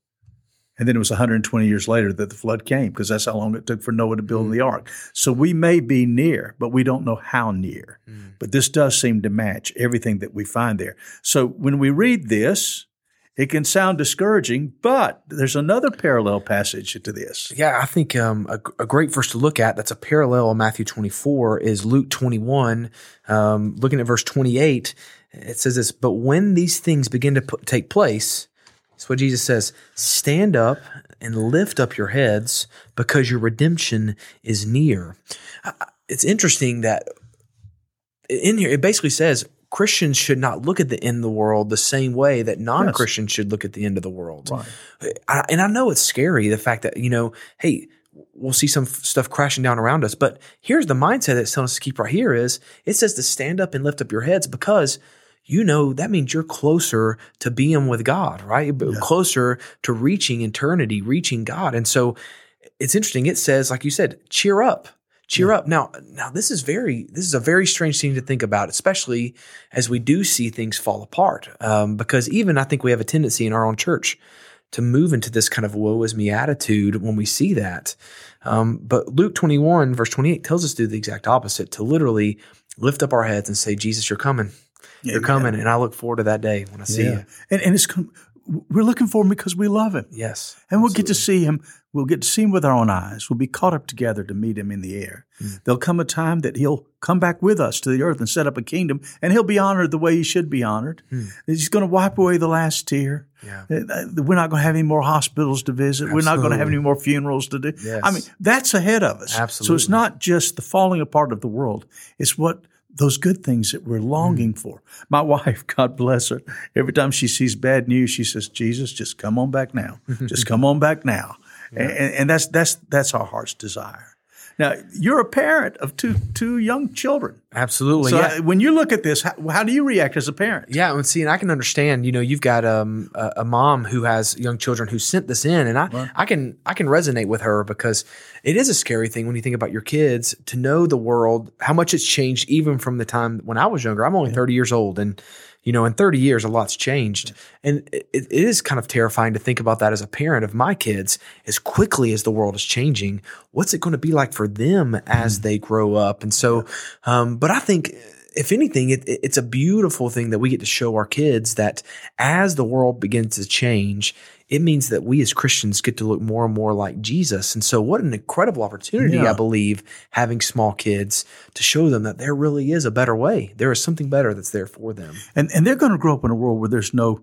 And 0.78 0.86
then 0.86 0.96
it 0.96 0.98
was 0.98 1.10
120 1.10 1.66
years 1.66 1.88
later 1.88 2.12
that 2.12 2.28
the 2.28 2.36
flood 2.36 2.64
came 2.64 2.90
because 2.90 3.08
that's 3.08 3.24
how 3.24 3.36
long 3.36 3.54
it 3.54 3.66
took 3.66 3.82
for 3.82 3.92
Noah 3.92 4.16
to 4.16 4.22
build 4.22 4.48
mm. 4.48 4.52
the 4.52 4.60
ark. 4.60 4.90
So 5.12 5.32
we 5.32 5.54
may 5.54 5.80
be 5.80 6.04
near, 6.04 6.54
but 6.58 6.68
we 6.68 6.82
don't 6.82 7.04
know 7.04 7.16
how 7.16 7.50
near. 7.50 7.98
Mm. 8.08 8.32
But 8.38 8.52
this 8.52 8.68
does 8.68 9.00
seem 9.00 9.22
to 9.22 9.30
match 9.30 9.72
everything 9.76 10.18
that 10.18 10.34
we 10.34 10.44
find 10.44 10.78
there. 10.78 10.96
So 11.22 11.46
when 11.46 11.78
we 11.78 11.90
read 11.90 12.28
this, 12.28 12.86
it 13.36 13.50
can 13.50 13.64
sound 13.64 13.98
discouraging, 13.98 14.72
but 14.80 15.22
there's 15.28 15.56
another 15.56 15.90
parallel 15.90 16.40
passage 16.40 16.94
to 17.02 17.12
this. 17.12 17.52
Yeah, 17.54 17.78
I 17.82 17.84
think 17.84 18.16
um, 18.16 18.46
a, 18.48 18.54
a, 18.82 18.86
great 18.86 19.12
verse 19.12 19.30
to 19.32 19.38
look 19.38 19.60
at 19.60 19.76
that's 19.76 19.90
a 19.90 19.96
parallel 19.96 20.50
in 20.50 20.56
Matthew 20.56 20.86
24 20.86 21.60
is 21.60 21.84
Luke 21.84 22.08
21. 22.08 22.90
Um, 23.28 23.76
looking 23.76 24.00
at 24.00 24.06
verse 24.06 24.22
28, 24.24 24.94
it 25.32 25.58
says 25.58 25.76
this, 25.76 25.92
but 25.92 26.12
when 26.12 26.54
these 26.54 26.80
things 26.80 27.08
begin 27.08 27.34
to 27.34 27.42
p- 27.42 27.58
take 27.66 27.90
place, 27.90 28.48
it's 28.96 29.08
what 29.08 29.18
Jesus 29.18 29.42
says, 29.42 29.72
stand 29.94 30.56
up 30.56 30.78
and 31.20 31.36
lift 31.36 31.78
up 31.78 31.96
your 31.96 32.08
heads 32.08 32.66
because 32.96 33.30
your 33.30 33.38
redemption 33.38 34.16
is 34.42 34.66
near. 34.66 35.16
It's 36.08 36.24
interesting 36.24 36.80
that 36.80 37.06
in 38.28 38.58
here, 38.58 38.70
it 38.70 38.80
basically 38.80 39.10
says, 39.10 39.46
Christians 39.70 40.16
should 40.16 40.38
not 40.38 40.62
look 40.62 40.80
at 40.80 40.88
the 40.88 41.02
end 41.02 41.16
of 41.16 41.22
the 41.22 41.30
world 41.30 41.68
the 41.68 41.76
same 41.76 42.14
way 42.14 42.42
that 42.42 42.58
non 42.58 42.92
Christians 42.92 43.30
yes. 43.30 43.34
should 43.34 43.50
look 43.50 43.64
at 43.64 43.74
the 43.74 43.84
end 43.84 43.96
of 43.96 44.02
the 44.02 44.10
world. 44.10 44.48
Right. 44.50 45.18
I, 45.28 45.44
and 45.50 45.60
I 45.60 45.66
know 45.66 45.90
it's 45.90 46.00
scary, 46.00 46.48
the 46.48 46.56
fact 46.56 46.82
that, 46.82 46.96
you 46.96 47.10
know, 47.10 47.32
hey, 47.58 47.88
we'll 48.32 48.52
see 48.52 48.66
some 48.66 48.86
stuff 48.86 49.28
crashing 49.28 49.62
down 49.62 49.78
around 49.78 50.04
us. 50.04 50.14
But 50.14 50.38
here's 50.60 50.86
the 50.86 50.94
mindset 50.94 51.34
that's 51.34 51.52
telling 51.52 51.66
us 51.66 51.74
to 51.74 51.80
keep 51.80 51.98
right 51.98 52.10
here 52.10 52.32
is 52.32 52.60
it 52.84 52.94
says 52.94 53.14
to 53.14 53.22
stand 53.22 53.60
up 53.60 53.74
and 53.74 53.84
lift 53.84 54.00
up 54.00 54.12
your 54.12 54.22
heads 54.22 54.46
because 54.46 54.98
you 55.46 55.64
know 55.64 55.92
that 55.92 56.10
means 56.10 56.34
you're 56.34 56.42
closer 56.42 57.18
to 57.38 57.50
being 57.50 57.88
with 57.88 58.04
God, 58.04 58.42
right? 58.42 58.74
Yeah. 58.78 58.92
Closer 59.00 59.58
to 59.82 59.92
reaching 59.92 60.42
eternity, 60.42 61.00
reaching 61.00 61.44
God. 61.44 61.74
And 61.74 61.88
so 61.88 62.16
it's 62.78 62.94
interesting. 62.94 63.26
It 63.26 63.38
says, 63.38 63.70
like 63.70 63.84
you 63.84 63.90
said, 63.90 64.18
cheer 64.28 64.60
up 64.60 64.88
cheer 65.26 65.48
yeah. 65.48 65.58
up. 65.58 65.66
Now, 65.66 65.90
now 66.10 66.30
this 66.30 66.50
is 66.50 66.62
very 66.62 67.06
this 67.10 67.24
is 67.24 67.34
a 67.34 67.40
very 67.40 67.66
strange 67.66 68.00
thing 68.00 68.14
to 68.14 68.20
think 68.20 68.42
about, 68.42 68.68
especially 68.68 69.34
as 69.72 69.88
we 69.88 69.98
do 69.98 70.24
see 70.24 70.50
things 70.50 70.78
fall 70.78 71.02
apart. 71.02 71.48
Um, 71.60 71.96
because 71.96 72.28
even 72.30 72.58
I 72.58 72.64
think 72.64 72.82
we 72.82 72.90
have 72.90 73.00
a 73.00 73.04
tendency 73.04 73.46
in 73.46 73.52
our 73.52 73.66
own 73.66 73.76
church 73.76 74.18
to 74.72 74.82
move 74.82 75.12
into 75.12 75.30
this 75.30 75.48
kind 75.48 75.64
of 75.64 75.74
woe 75.74 76.02
is 76.02 76.14
me 76.14 76.30
attitude 76.30 77.02
when 77.02 77.16
we 77.16 77.24
see 77.24 77.54
that. 77.54 77.94
Um, 78.42 78.78
but 78.82 79.08
Luke 79.08 79.34
21 79.34 79.94
verse 79.94 80.10
28 80.10 80.44
tells 80.44 80.64
us 80.64 80.72
to 80.74 80.82
do 80.82 80.86
the 80.86 80.98
exact 80.98 81.26
opposite, 81.26 81.70
to 81.72 81.82
literally 81.82 82.38
lift 82.78 83.02
up 83.02 83.12
our 83.12 83.24
heads 83.24 83.48
and 83.48 83.56
say, 83.56 83.74
Jesus, 83.74 84.10
you're 84.10 84.16
coming. 84.16 84.50
You're 85.12 85.22
coming, 85.22 85.54
and 85.54 85.68
I 85.68 85.76
look 85.76 85.94
forward 85.94 86.16
to 86.16 86.22
that 86.24 86.40
day 86.40 86.66
when 86.70 86.80
I 86.80 86.84
see 86.84 87.04
yeah. 87.04 87.10
you. 87.10 87.24
And, 87.50 87.62
and 87.62 87.74
it's 87.74 87.86
we're 88.46 88.84
looking 88.84 89.06
for 89.06 89.22
him 89.22 89.28
because 89.28 89.56
we 89.56 89.68
love 89.68 89.94
him. 89.94 90.06
Yes. 90.10 90.56
And 90.70 90.82
we'll 90.82 90.92
get 90.92 91.06
to 91.06 91.14
see 91.14 91.44
him. 91.44 91.62
We'll 91.92 92.04
get 92.04 92.22
to 92.22 92.28
see 92.28 92.42
him 92.42 92.50
with 92.50 92.64
our 92.64 92.72
own 92.72 92.90
eyes. 92.90 93.28
We'll 93.28 93.38
be 93.38 93.46
caught 93.46 93.74
up 93.74 93.86
together 93.86 94.22
to 94.22 94.34
meet 94.34 94.58
him 94.58 94.70
in 94.70 94.82
the 94.82 95.02
air. 95.02 95.26
Mm. 95.42 95.64
There'll 95.64 95.78
come 95.78 95.98
a 95.98 96.04
time 96.04 96.40
that 96.40 96.56
he'll 96.56 96.86
come 97.00 97.18
back 97.18 97.42
with 97.42 97.58
us 97.58 97.80
to 97.80 97.90
the 97.90 98.02
earth 98.02 98.18
and 98.18 98.28
set 98.28 98.46
up 98.46 98.56
a 98.56 98.62
kingdom, 98.62 99.00
and 99.22 99.32
he'll 99.32 99.42
be 99.42 99.58
honored 99.58 99.90
the 99.90 99.98
way 99.98 100.14
he 100.14 100.22
should 100.22 100.48
be 100.48 100.62
honored. 100.62 101.02
Mm. 101.10 101.28
He's 101.46 101.68
going 101.68 101.82
to 101.82 101.90
wipe 101.90 102.18
away 102.18 102.36
the 102.36 102.48
last 102.48 102.86
tear. 102.86 103.26
Yeah. 103.42 103.64
Uh, 103.70 103.80
uh, 103.90 104.22
we're 104.22 104.34
not 104.34 104.50
going 104.50 104.60
to 104.60 104.64
have 104.64 104.74
any 104.74 104.82
more 104.82 105.02
hospitals 105.02 105.62
to 105.64 105.72
visit. 105.72 106.04
Absolutely. 106.04 106.14
We're 106.14 106.36
not 106.36 106.36
going 106.36 106.52
to 106.52 106.58
have 106.58 106.68
any 106.68 106.78
more 106.78 106.96
funerals 106.96 107.48
to 107.48 107.58
do. 107.58 107.72
Yes. 107.82 108.00
I 108.04 108.10
mean, 108.10 108.22
that's 108.38 108.74
ahead 108.74 109.02
of 109.02 109.20
us. 109.20 109.36
Absolutely. 109.36 109.66
So 109.66 109.74
it's 109.74 109.88
not 109.88 110.20
just 110.20 110.56
the 110.56 110.62
falling 110.62 111.00
apart 111.00 111.32
of 111.32 111.40
the 111.40 111.48
world. 111.48 111.86
It's 112.18 112.36
what 112.38 112.62
those 112.96 113.16
good 113.16 113.44
things 113.44 113.72
that 113.72 113.84
we're 113.84 114.00
longing 114.00 114.54
mm. 114.54 114.58
for. 114.58 114.82
My 115.08 115.20
wife, 115.34 115.66
God 115.66 115.96
bless 115.96 116.30
her, 116.30 116.42
every 116.74 116.92
time 116.92 117.10
she 117.10 117.28
sees 117.28 117.54
bad 117.54 117.88
news, 117.88 118.10
she 118.10 118.24
says, 118.24 118.48
Jesus, 118.48 118.92
just 118.92 119.18
come 119.18 119.38
on 119.38 119.50
back 119.50 119.74
now. 119.74 120.00
just 120.26 120.46
come 120.46 120.64
on 120.64 120.78
back 120.78 121.04
now. 121.04 121.36
Yeah. 121.72 121.82
And, 121.82 122.14
and 122.14 122.30
that's, 122.30 122.46
that's, 122.48 122.74
that's 122.88 123.14
our 123.14 123.24
heart's 123.24 123.54
desire. 123.54 124.15
Now, 124.58 124.72
you're 124.98 125.20
a 125.20 125.24
parent 125.24 125.76
of 125.78 125.96
two 125.96 126.14
two 126.34 126.56
young 126.56 126.94
children. 126.94 127.42
Absolutely. 127.54 128.10
So 128.10 128.20
yeah. 128.20 128.38
when 128.40 128.58
you 128.58 128.72
look 128.72 128.90
at 128.90 129.02
this, 129.02 129.20
how, 129.20 129.34
how, 129.50 129.64
do 129.64 129.72
you 129.72 129.84
react 129.84 130.16
as 130.16 130.28
a 130.28 130.32
parent? 130.32 130.68
Yeah, 130.70 130.94
and 130.94 131.06
see, 131.06 131.20
and 131.20 131.30
I 131.30 131.36
can 131.36 131.50
understand. 131.50 132.06
You 132.06 132.12
know, 132.12 132.20
you've 132.20 132.40
got 132.40 132.64
um, 132.64 133.10
a, 133.14 133.32
a, 133.38 133.44
mom 133.44 133.84
who 133.84 134.04
has 134.04 134.38
young 134.38 134.56
children 134.56 134.88
who 134.88 134.98
sent 134.98 135.28
this 135.28 135.44
in, 135.44 135.66
and 135.66 135.78
I 135.78 135.86
right. 135.88 136.10
I 136.16 136.24
can 136.24 136.56
I 136.64 136.72
can 136.72 136.86
resonate 136.86 137.26
with 137.26 137.42
her 137.42 137.64
because 137.64 138.06
it 138.44 138.56
is 138.56 138.70
a 138.70 138.74
scary 138.74 139.08
thing 139.08 139.26
when 139.26 139.36
you 139.36 139.42
think 139.42 139.54
about 139.54 139.72
your 139.72 139.82
kids 139.82 140.34
to 140.46 140.56
know 140.56 140.86
the 140.86 140.96
world, 140.96 141.52
how 141.60 141.74
much 141.74 141.92
it's 141.92 142.06
changed 142.06 142.48
even 142.48 142.78
from 142.78 142.96
the 142.96 143.04
time 143.04 143.40
when 143.44 143.58
I 143.58 143.66
was 143.66 143.84
younger. 143.84 144.06
I'm 144.06 144.16
only 144.16 144.30
yeah. 144.30 144.36
30 144.36 144.54
years 144.54 144.72
old, 144.72 144.98
and 144.98 145.20
you 145.66 145.72
know, 145.72 145.84
in 145.84 145.92
30 145.94 146.20
years, 146.20 146.44
a 146.44 146.48
lot's 146.48 146.76
changed. 146.76 147.32
And 147.64 147.88
it, 147.92 148.08
it 148.12 148.30
is 148.30 148.62
kind 148.62 148.78
of 148.78 148.86
terrifying 148.86 149.32
to 149.32 149.40
think 149.40 149.58
about 149.58 149.80
that 149.80 149.92
as 149.92 150.00
a 150.00 150.06
parent 150.06 150.44
of 150.44 150.54
my 150.54 150.76
kids. 150.76 151.18
As 151.44 151.58
quickly 151.58 152.12
as 152.12 152.22
the 152.22 152.30
world 152.30 152.54
is 152.54 152.64
changing, 152.64 153.20
what's 153.50 153.74
it 153.74 153.80
going 153.80 153.90
to 153.90 153.98
be 153.98 154.12
like 154.12 154.32
for 154.32 154.46
them 154.46 154.94
as 155.08 155.40
mm. 155.40 155.42
they 155.42 155.58
grow 155.58 155.94
up? 155.94 156.22
And 156.22 156.32
so, 156.32 156.64
um, 157.04 157.36
but 157.38 157.50
I 157.50 157.58
think 157.58 157.90
if 158.36 158.52
anything, 158.52 158.90
it, 158.90 159.02
it's 159.08 159.36
a 159.36 159.42
beautiful 159.42 160.08
thing 160.08 160.30
that 160.30 160.38
we 160.38 160.50
get 160.50 160.60
to 160.60 160.66
show 160.66 160.94
our 160.94 161.06
kids 161.06 161.56
that 161.56 161.82
as 162.16 162.54
the 162.54 162.64
world 162.64 163.00
begins 163.00 163.34
to 163.34 163.44
change, 163.44 164.14
it 164.48 164.62
means 164.62 164.90
that 164.90 165.02
we 165.02 165.20
as 165.20 165.32
Christians 165.32 165.80
get 165.80 165.96
to 165.96 166.04
look 166.04 166.20
more 166.20 166.44
and 166.44 166.54
more 166.54 166.72
like 166.72 167.00
Jesus. 167.00 167.54
And 167.54 167.64
so, 167.64 167.80
what 167.80 168.00
an 168.00 168.14
incredible 168.14 168.62
opportunity, 168.62 169.16
yeah. 169.16 169.30
I 169.30 169.34
believe, 169.34 169.82
having 170.10 170.40
small 170.40 170.72
kids 170.72 171.24
to 171.54 171.62
show 171.62 171.88
them 171.90 172.04
that 172.04 172.18
there 172.18 172.34
really 172.34 172.70
is 172.70 172.84
a 172.84 172.90
better 172.90 173.16
way. 173.16 173.52
There 173.56 173.72
is 173.72 173.82
something 173.82 174.08
better 174.08 174.34
that's 174.34 174.50
there 174.50 174.66
for 174.66 174.92
them. 174.92 175.16
And, 175.34 175.50
and 175.54 175.66
they're 175.66 175.74
going 175.74 175.92
to 175.92 175.98
grow 175.98 176.14
up 176.14 176.24
in 176.24 176.30
a 176.30 176.34
world 176.34 176.60
where 176.60 176.68
there's 176.68 176.94
no 176.94 177.22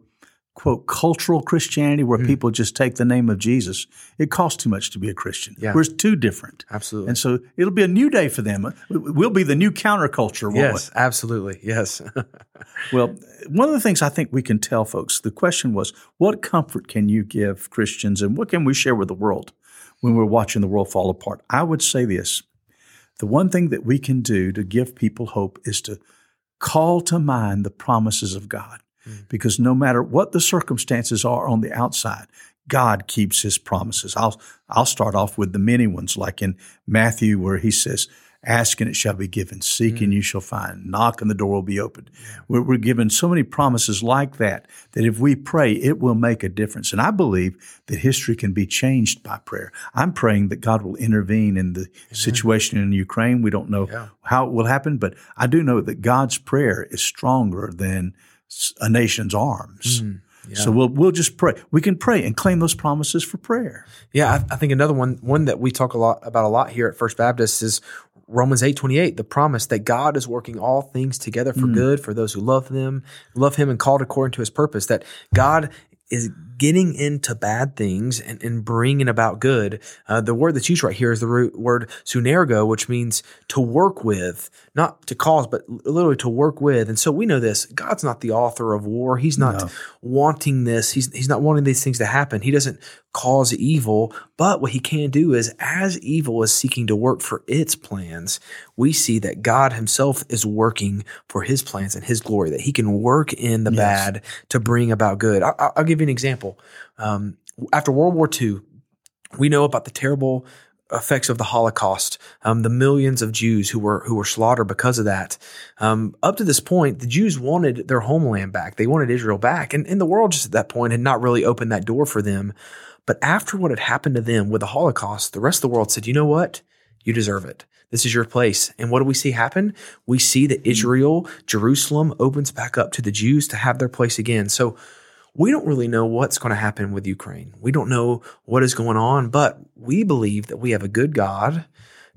quote 0.56 0.86
cultural 0.86 1.42
Christianity 1.42 2.04
where 2.04 2.20
mm. 2.20 2.28
people 2.28 2.52
just 2.52 2.76
take 2.76 2.96
the 2.96 3.06
name 3.06 3.30
of 3.30 3.40
Jesus. 3.40 3.88
It 4.20 4.30
costs 4.30 4.64
too 4.64 4.70
much 4.70 4.92
to 4.92 5.00
be 5.00 5.10
a 5.10 5.14
Christian. 5.14 5.56
Yeah. 5.58 5.74
We're 5.74 5.84
too 5.84 6.16
different. 6.16 6.64
Absolutely. 6.70 7.10
And 7.10 7.18
so 7.18 7.40
it'll 7.58 7.74
be 7.74 7.84
a 7.84 7.88
new 7.88 8.10
day 8.10 8.30
for 8.30 8.44
them. 8.44 8.74
We'll 8.90 9.32
be 9.32 9.44
the 9.44 9.56
new 9.56 9.72
counterculture. 9.72 10.54
Yes, 10.56 10.92
we? 10.94 11.00
absolutely. 11.00 11.60
Yes. 11.64 12.02
well, 12.94 13.16
one 13.48 13.68
of 13.68 13.74
the 13.74 13.82
things 13.82 14.02
I 14.02 14.10
think 14.10 14.30
we 14.32 14.44
can 14.44 14.60
tell 14.60 14.86
folks, 14.86 15.20
the 15.20 15.32
question 15.32 15.74
was, 15.74 15.92
what 16.18 16.42
comfort 16.42 16.88
can 16.88 17.10
you 17.10 17.24
give 17.24 17.70
Christians 17.70 18.22
and 18.22 18.38
what 18.38 18.50
can 18.50 18.64
we 18.64 18.74
share 18.74 18.96
with 18.96 19.08
the 19.08 19.14
world 19.16 19.54
when 20.02 20.16
we're 20.16 20.26
watching 20.26 20.62
the 20.62 20.68
world 20.68 20.92
fall 20.92 21.10
apart? 21.10 21.42
I 21.50 21.64
would 21.64 21.82
say 21.82 22.06
this. 22.06 22.44
The 23.20 23.28
one 23.28 23.50
thing 23.50 23.70
that 23.70 23.86
we 23.86 24.00
can 24.00 24.22
do 24.22 24.52
to 24.52 24.64
give 24.64 24.96
people 24.96 25.28
hope 25.28 25.60
is 25.66 25.82
to 25.84 26.00
call 26.60 27.02
to 27.02 27.20
mind 27.20 27.66
the 27.66 27.72
promises 27.72 28.36
of 28.36 28.50
God. 28.50 28.82
Mm. 29.08 29.28
Because 29.30 29.60
no 29.60 29.74
matter 29.76 30.02
what 30.02 30.32
the 30.32 30.42
circumstances 30.42 31.26
are 31.26 31.48
on 31.48 31.62
the 31.62 31.72
outside, 31.74 32.28
God 32.68 33.08
keeps 33.08 33.42
his 33.42 33.58
promises. 33.58 34.16
I'll, 34.16 34.40
I'll 34.70 34.86
start 34.86 35.16
off 35.16 35.38
with 35.38 35.52
the 35.54 35.60
many 35.60 35.88
ones, 35.88 36.16
like 36.18 36.42
in 36.42 36.56
Matthew, 36.88 37.40
where 37.40 37.58
he 37.58 37.72
says, 37.72 38.08
Ask 38.46 38.82
and 38.82 38.90
it 38.90 38.96
shall 38.98 39.14
be 39.14 39.30
given. 39.30 39.62
Seek 39.62 40.02
and 40.02 40.14
you 40.14 40.22
shall 40.22 40.42
find. 40.42 40.86
Knock 40.86 41.22
and 41.22 41.30
the 41.32 41.36
door 41.36 41.54
will 41.54 41.62
be 41.62 41.80
opened. 41.80 42.12
We're, 42.50 42.62
we're 42.62 42.78
given 42.78 43.10
so 43.10 43.30
many 43.30 43.42
promises 43.42 44.04
like 44.04 44.36
that 44.36 44.68
that 44.92 45.06
if 45.06 45.18
we 45.18 45.34
pray, 45.34 45.72
it 45.72 46.00
will 46.00 46.14
make 46.16 46.44
a 46.44 46.50
difference. 46.50 46.92
And 46.92 47.00
I 47.00 47.12
believe 47.12 47.56
that 47.86 48.00
history 48.00 48.36
can 48.36 48.52
be 48.52 48.68
changed 48.68 49.24
by 49.24 49.38
prayer. 49.46 49.72
I'm 49.94 50.12
praying 50.12 50.50
that 50.50 50.60
God 50.60 50.82
will 50.82 50.98
intervene 50.98 51.56
in 51.56 51.72
the 51.72 51.88
situation 52.12 52.78
in 52.80 52.92
Ukraine. 52.92 53.42
We 53.42 53.50
don't 53.50 53.70
know 53.70 53.88
Yeah. 53.90 54.08
how 54.24 54.46
it 54.48 54.52
will 54.52 54.66
happen, 54.66 54.98
but 54.98 55.14
I 55.38 55.48
do 55.48 55.64
know 55.64 55.80
that 55.80 56.02
God's 56.02 56.38
prayer 56.38 56.84
is 56.92 57.02
stronger 57.02 57.72
than 57.74 58.14
a 58.80 58.90
nation's 58.90 59.34
arms. 59.34 60.02
Mm, 60.02 60.22
yeah. 60.50 60.56
So 60.56 60.72
we'll 60.72 60.90
we'll 60.90 61.12
just 61.12 61.38
pray. 61.38 61.54
We 61.72 61.82
can 61.82 61.98
pray 61.98 62.26
and 62.26 62.36
claim 62.36 62.60
those 62.60 62.74
promises 62.74 63.24
for 63.24 63.38
prayer. 63.38 63.86
Yeah, 64.12 64.32
I, 64.32 64.54
I 64.54 64.58
think 64.58 64.72
another 64.72 64.94
one 64.94 65.18
one 65.22 65.46
that 65.46 65.60
we 65.60 65.72
talk 65.72 65.94
a 65.94 65.98
lot 65.98 66.20
about 66.24 66.46
a 66.46 66.50
lot 66.50 66.70
here 66.70 66.88
at 66.88 66.98
First 66.98 67.18
Baptist 67.18 67.62
is 67.62 67.82
Romans 68.28 68.64
eight 68.64 68.76
twenty 68.76 68.98
eight, 68.98 69.18
the 69.18 69.24
promise 69.24 69.66
that 69.68 69.80
God 69.80 70.18
is 70.18 70.28
working 70.28 70.60
all 70.60 70.82
things 70.82 71.18
together 71.18 71.54
for 71.54 71.68
good 71.68 72.00
for 72.00 72.14
those 72.14 72.34
who 72.34 72.42
love 72.42 72.70
them, 72.70 73.04
love 73.36 73.56
Him, 73.56 73.70
and 73.70 73.80
called 73.80 74.02
according 74.02 74.34
to 74.34 74.42
His 74.42 74.50
purpose. 74.50 74.88
That 74.88 75.04
God 75.34 75.70
is 76.14 76.30
getting 76.60 76.94
into 76.94 77.34
bad 77.34 77.76
things 77.76 78.20
and, 78.20 78.42
and 78.44 78.64
bringing 78.64 79.10
about 79.10 79.40
good. 79.40 79.82
Uh, 80.08 80.22
the 80.22 80.36
word 80.36 80.54
that's 80.54 80.70
used 80.70 80.84
right 80.84 80.96
here 80.96 81.12
is 81.12 81.20
the 81.20 81.28
root 81.28 81.58
word 81.60 81.90
sunergo, 82.06 82.66
which 82.66 82.88
means 82.88 83.24
to 83.48 83.60
work 83.60 84.04
with, 84.04 84.50
not 84.76 85.06
to 85.08 85.16
cause, 85.16 85.48
but 85.48 85.68
literally 85.68 86.16
to 86.16 86.30
work 86.30 86.62
with. 86.62 86.88
And 86.88 86.98
so 86.98 87.12
we 87.12 87.26
know 87.26 87.40
this. 87.40 87.66
God's 87.66 88.04
not 88.04 88.22
the 88.22 88.32
author 88.32 88.74
of 88.74 88.86
war. 88.86 89.18
He's 89.18 89.38
not 89.38 89.72
wanting 90.02 90.64
this. 90.64 90.92
He's 90.92 91.12
he's 91.12 91.28
not 91.28 91.42
wanting 91.42 91.64
these 91.64 91.84
things 91.84 91.98
to 91.98 92.06
happen. 92.06 92.42
He 92.42 92.52
doesn't 92.52 92.80
cause 93.14 93.54
evil, 93.54 94.14
but 94.38 94.62
what 94.62 94.72
he 94.72 94.80
can 94.80 95.10
do 95.10 95.34
is 95.34 95.54
as 95.60 96.00
evil 96.00 96.44
is 96.44 96.54
seeking 96.54 96.88
to 96.88 96.96
work 96.96 97.22
for 97.22 97.44
its 97.48 97.76
plans, 97.76 98.40
we 98.76 98.92
see 98.94 99.20
that 99.20 99.42
God 99.42 99.74
himself 99.74 100.24
is 100.30 100.46
working 100.46 101.04
for 101.30 101.44
his 101.44 101.62
plans 101.62 101.96
and 101.96 102.04
his 102.04 102.22
glory, 102.22 102.50
that 102.52 102.62
he 102.62 102.72
can 102.72 103.02
work 103.02 103.34
in 103.34 103.64
the 103.64 103.72
bad 103.72 104.24
to 104.50 104.60
bring 104.60 104.92
about 104.92 105.20
good. 105.20 105.44
I, 105.44 105.54
I- 105.60 105.70
I'll 105.78 105.84
give 105.84 106.02
you 106.02 106.06
an 106.06 106.10
example. 106.10 106.60
Um, 106.98 107.38
after 107.72 107.92
World 107.92 108.16
War 108.16 108.30
II, 108.42 108.62
we 109.38 109.50
know 109.50 109.64
about 109.64 109.86
the 109.86 109.92
terrible 109.92 110.46
effects 110.92 111.30
of 111.30 111.38
the 111.40 111.44
Holocaust, 111.46 112.20
um, 112.44 112.62
the 112.62 112.70
millions 112.70 113.22
of 113.22 113.32
Jews 113.32 113.70
who 113.70 113.80
were 113.80 114.04
who 114.06 114.16
were 114.16 114.26
slaughtered 114.26 114.68
because 114.68 115.00
of 115.00 115.06
that. 115.06 115.38
Um, 115.80 116.16
up 116.22 116.38
to 116.38 116.44
this 116.44 116.60
point, 116.60 117.00
the 117.00 117.08
Jews 117.08 117.40
wanted 117.40 117.88
their 117.88 118.02
homeland 118.02 118.52
back; 118.54 118.76
they 118.76 118.86
wanted 118.88 119.10
Israel 119.10 119.38
back, 119.38 119.74
and, 119.74 119.88
and 119.88 120.00
the 120.00 120.06
world 120.06 120.32
just 120.32 120.46
at 120.48 120.52
that 120.52 120.70
point 120.70 120.92
had 120.92 121.00
not 121.02 121.22
really 121.22 121.46
opened 121.46 121.72
that 121.72 121.86
door 121.86 122.06
for 122.06 122.22
them. 122.22 122.54
But 123.06 123.18
after 123.22 123.58
what 123.58 123.72
had 123.72 123.80
happened 123.80 124.16
to 124.16 124.22
them 124.22 124.50
with 124.50 124.62
the 124.62 124.68
Holocaust, 124.68 125.34
the 125.34 125.40
rest 125.40 125.58
of 125.64 125.70
the 125.70 125.76
world 125.76 125.92
said, 125.92 126.06
"You 126.08 126.14
know 126.14 126.26
what? 126.26 126.62
You 127.04 127.12
deserve 127.14 127.46
it. 127.46 127.66
This 127.94 128.06
is 128.06 128.14
your 128.14 128.26
place." 128.26 128.74
And 128.80 128.90
what 128.90 129.00
do 129.00 129.06
we 129.06 129.14
see 129.14 129.32
happen? 129.32 129.74
We 130.08 130.18
see 130.18 130.48
that 130.48 130.62
mm-hmm. 130.62 130.72
Israel, 130.72 131.30
Jerusalem, 131.46 132.16
opens 132.20 132.52
back 132.52 132.78
up 132.78 132.92
to 132.94 133.02
the 133.04 133.12
Jews 133.12 133.48
to 133.50 133.56
have 133.56 133.78
their 133.78 133.88
place 133.88 134.18
again. 134.18 134.50
So 134.50 134.76
we 135.36 135.52
don't 135.52 135.66
really 135.66 135.88
know 135.88 136.06
what's 136.06 136.40
going 136.40 136.50
to 136.50 136.56
happen 136.56 136.92
with 136.92 137.08
Ukraine. 137.08 137.54
We 137.60 137.72
don't 137.72 137.90
know 137.90 138.24
what 138.46 138.64
is 138.64 138.76
going 138.76 138.98
on, 138.98 139.30
but 139.30 139.60
we 139.76 140.04
believe 140.04 140.48
that 140.48 140.58
we 140.58 140.72
have 140.72 140.84
a 140.84 140.88
good 140.88 141.14
God 141.14 141.66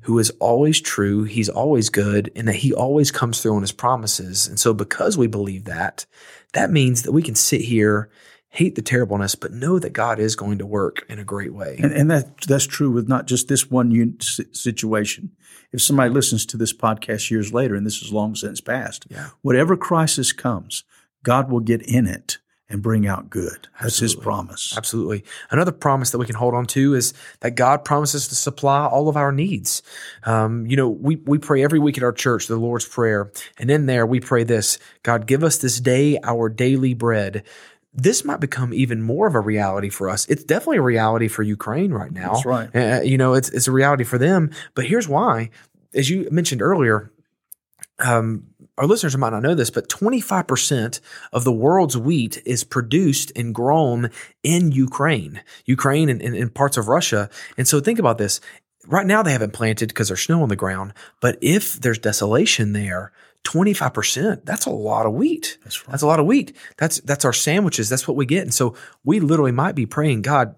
who 0.00 0.18
is 0.18 0.30
always 0.38 0.80
true. 0.80 1.25
He's 1.25 1.49
always 1.49 1.90
good 1.90 2.30
and 2.37 2.47
that 2.49 2.56
he 2.56 2.73
always 2.73 3.11
comes 3.11 3.40
through 3.40 3.56
on 3.56 3.62
his 3.62 3.73
promises. 3.73 4.47
And 4.47 4.59
so 4.59 4.73
because 4.73 5.18
we 5.18 5.26
believe 5.26 5.64
that, 5.64 6.06
that 6.52 6.71
means 6.71 7.02
that 7.02 7.12
we 7.12 7.23
can 7.23 7.35
sit 7.35 7.61
here, 7.61 8.09
hate 8.49 8.75
the 8.75 8.83
terribleness, 8.83 9.35
but 9.35 9.53
know 9.53 9.79
that 9.79 9.93
God 9.93 10.19
is 10.19 10.35
going 10.37 10.59
to 10.59 10.67
work 10.67 11.05
in 11.09 11.19
a 11.19 11.25
great 11.25 11.53
way. 11.53 11.76
And, 11.83 11.93
and 11.93 12.11
that 12.11 12.41
that's 12.43 12.67
true 12.67 12.91
with 12.91 13.09
not 13.09 13.26
just 13.26 13.49
this 13.49 13.71
one 13.71 14.19
situation. 14.53 15.33
If 15.73 15.83
somebody 15.83 16.11
listens 16.11 16.47
to 16.47 16.57
this 16.57 16.73
podcast 16.73 17.31
years 17.31 17.53
later, 17.53 17.75
and 17.75 17.85
this 17.87 18.00
is 18.03 18.12
long 18.12 18.35
since 18.35 18.61
past, 18.61 19.07
Yeah. 19.11 19.31
whatever 19.43 19.76
crisis 19.76 20.33
comes, 20.33 20.85
God 21.23 21.50
will 21.50 21.61
get 21.61 21.83
in 21.83 22.07
it 22.07 22.38
and 22.69 22.83
bring 22.83 23.07
out 23.07 23.31
good. 23.31 23.69
That's 23.81 23.99
His 23.99 24.15
promise. 24.15 24.75
Absolutely. 24.76 25.25
Another 25.50 25.71
promise 25.73 26.11
that 26.11 26.19
we 26.19 26.26
can 26.26 26.35
hold 26.35 26.55
on 26.55 26.67
to 26.67 26.95
is 26.95 27.15
that 27.41 27.55
God 27.57 27.85
promises 27.85 28.26
to 28.29 28.35
supply 28.35 28.87
all 28.87 29.09
of 29.09 29.17
our 29.17 29.31
needs. 29.33 29.83
Um, 30.25 30.67
you 30.67 30.76
know, 30.76 30.88
we, 30.88 31.17
we 31.17 31.38
pray 31.38 31.62
every 31.62 31.79
week 31.79 31.97
at 31.97 32.03
our 32.05 32.12
church, 32.12 32.47
the 32.47 32.57
Lord's 32.57 32.87
Prayer. 32.87 33.31
And 33.59 33.71
in 33.71 33.87
there, 33.87 34.05
we 34.07 34.19
pray 34.19 34.43
this 34.45 34.79
God, 35.03 35.26
give 35.26 35.45
us 35.45 35.59
this 35.59 35.79
day 35.79 36.19
our 36.25 36.49
daily 36.49 36.95
bread. 36.95 37.45
This 37.97 38.25
might 38.25 38.41
become 38.41 38.75
even 38.75 39.00
more 39.03 39.26
of 39.26 39.35
a 39.35 39.41
reality 39.41 39.88
for 39.88 40.11
us. 40.11 40.26
It's 40.29 40.45
definitely 40.45 40.76
a 40.76 40.83
reality 40.83 41.29
for 41.29 41.43
Ukraine 41.43 41.93
right 41.93 42.12
now. 42.12 42.35
That's 42.35 42.47
right. 42.47 42.76
Uh, 42.76 43.00
you 43.03 43.17
know, 43.17 43.33
it's, 43.33 43.49
it's 43.49 43.69
a 43.69 43.73
reality 43.73 44.05
for 44.05 44.19
them. 44.19 44.50
But 44.75 44.85
here's 44.85 45.09
why. 45.09 45.50
As 45.95 46.11
you 46.11 46.29
mentioned 46.31 46.61
earlier, 46.61 47.11
um, 47.99 48.49
our 48.76 48.87
listeners 48.87 49.17
might 49.17 49.31
not 49.31 49.43
know 49.43 49.55
this, 49.55 49.71
but 49.71 49.88
25% 49.88 51.00
of 51.33 51.45
the 51.45 51.53
world's 51.53 51.97
wheat 51.97 52.43
is 52.45 52.65
produced 52.65 53.33
and 53.35 53.55
grown 53.55 54.11
in 54.43 54.73
Ukraine, 54.73 55.43
Ukraine 55.65 56.11
and, 56.11 56.21
and, 56.21 56.37
and 56.37 56.55
parts 56.55 56.76
of 56.76 56.88
Russia. 56.88 57.31
And 57.57 57.67
so 57.67 57.81
think 57.81 57.99
about 57.99 58.19
this. 58.19 58.41
Right 58.87 59.07
now, 59.07 59.23
they 59.23 59.33
haven't 59.33 59.55
planted 59.55 59.88
because 59.88 60.09
there's 60.09 60.21
snow 60.21 60.43
on 60.43 60.50
the 60.50 60.57
ground. 60.57 60.93
But 61.21 61.38
if 61.41 61.81
there's 61.81 61.99
desolation 61.99 62.73
there, 62.73 63.12
25%, 63.47 64.45
that's 64.45 64.67
a 64.67 64.71
lot 64.71 65.07
of 65.07 65.12
wheat. 65.12 65.59
That's 65.65 65.81
right. 65.87 65.91
That's 65.93 66.03
a 66.03 66.07
lot 66.07 66.21
of 66.21 66.26
wheat. 66.26 66.57
That's 66.79 67.00
that's 67.00 67.25
our 67.25 67.33
sandwiches. 67.33 67.88
That's 67.88 68.07
what 68.09 68.17
we 68.17 68.26
get. 68.26 68.43
And 68.43 68.53
so 68.55 68.75
we 69.05 69.21
literally 69.21 69.53
might 69.53 69.75
be 69.75 69.87
praying, 69.87 70.23
God, 70.23 70.55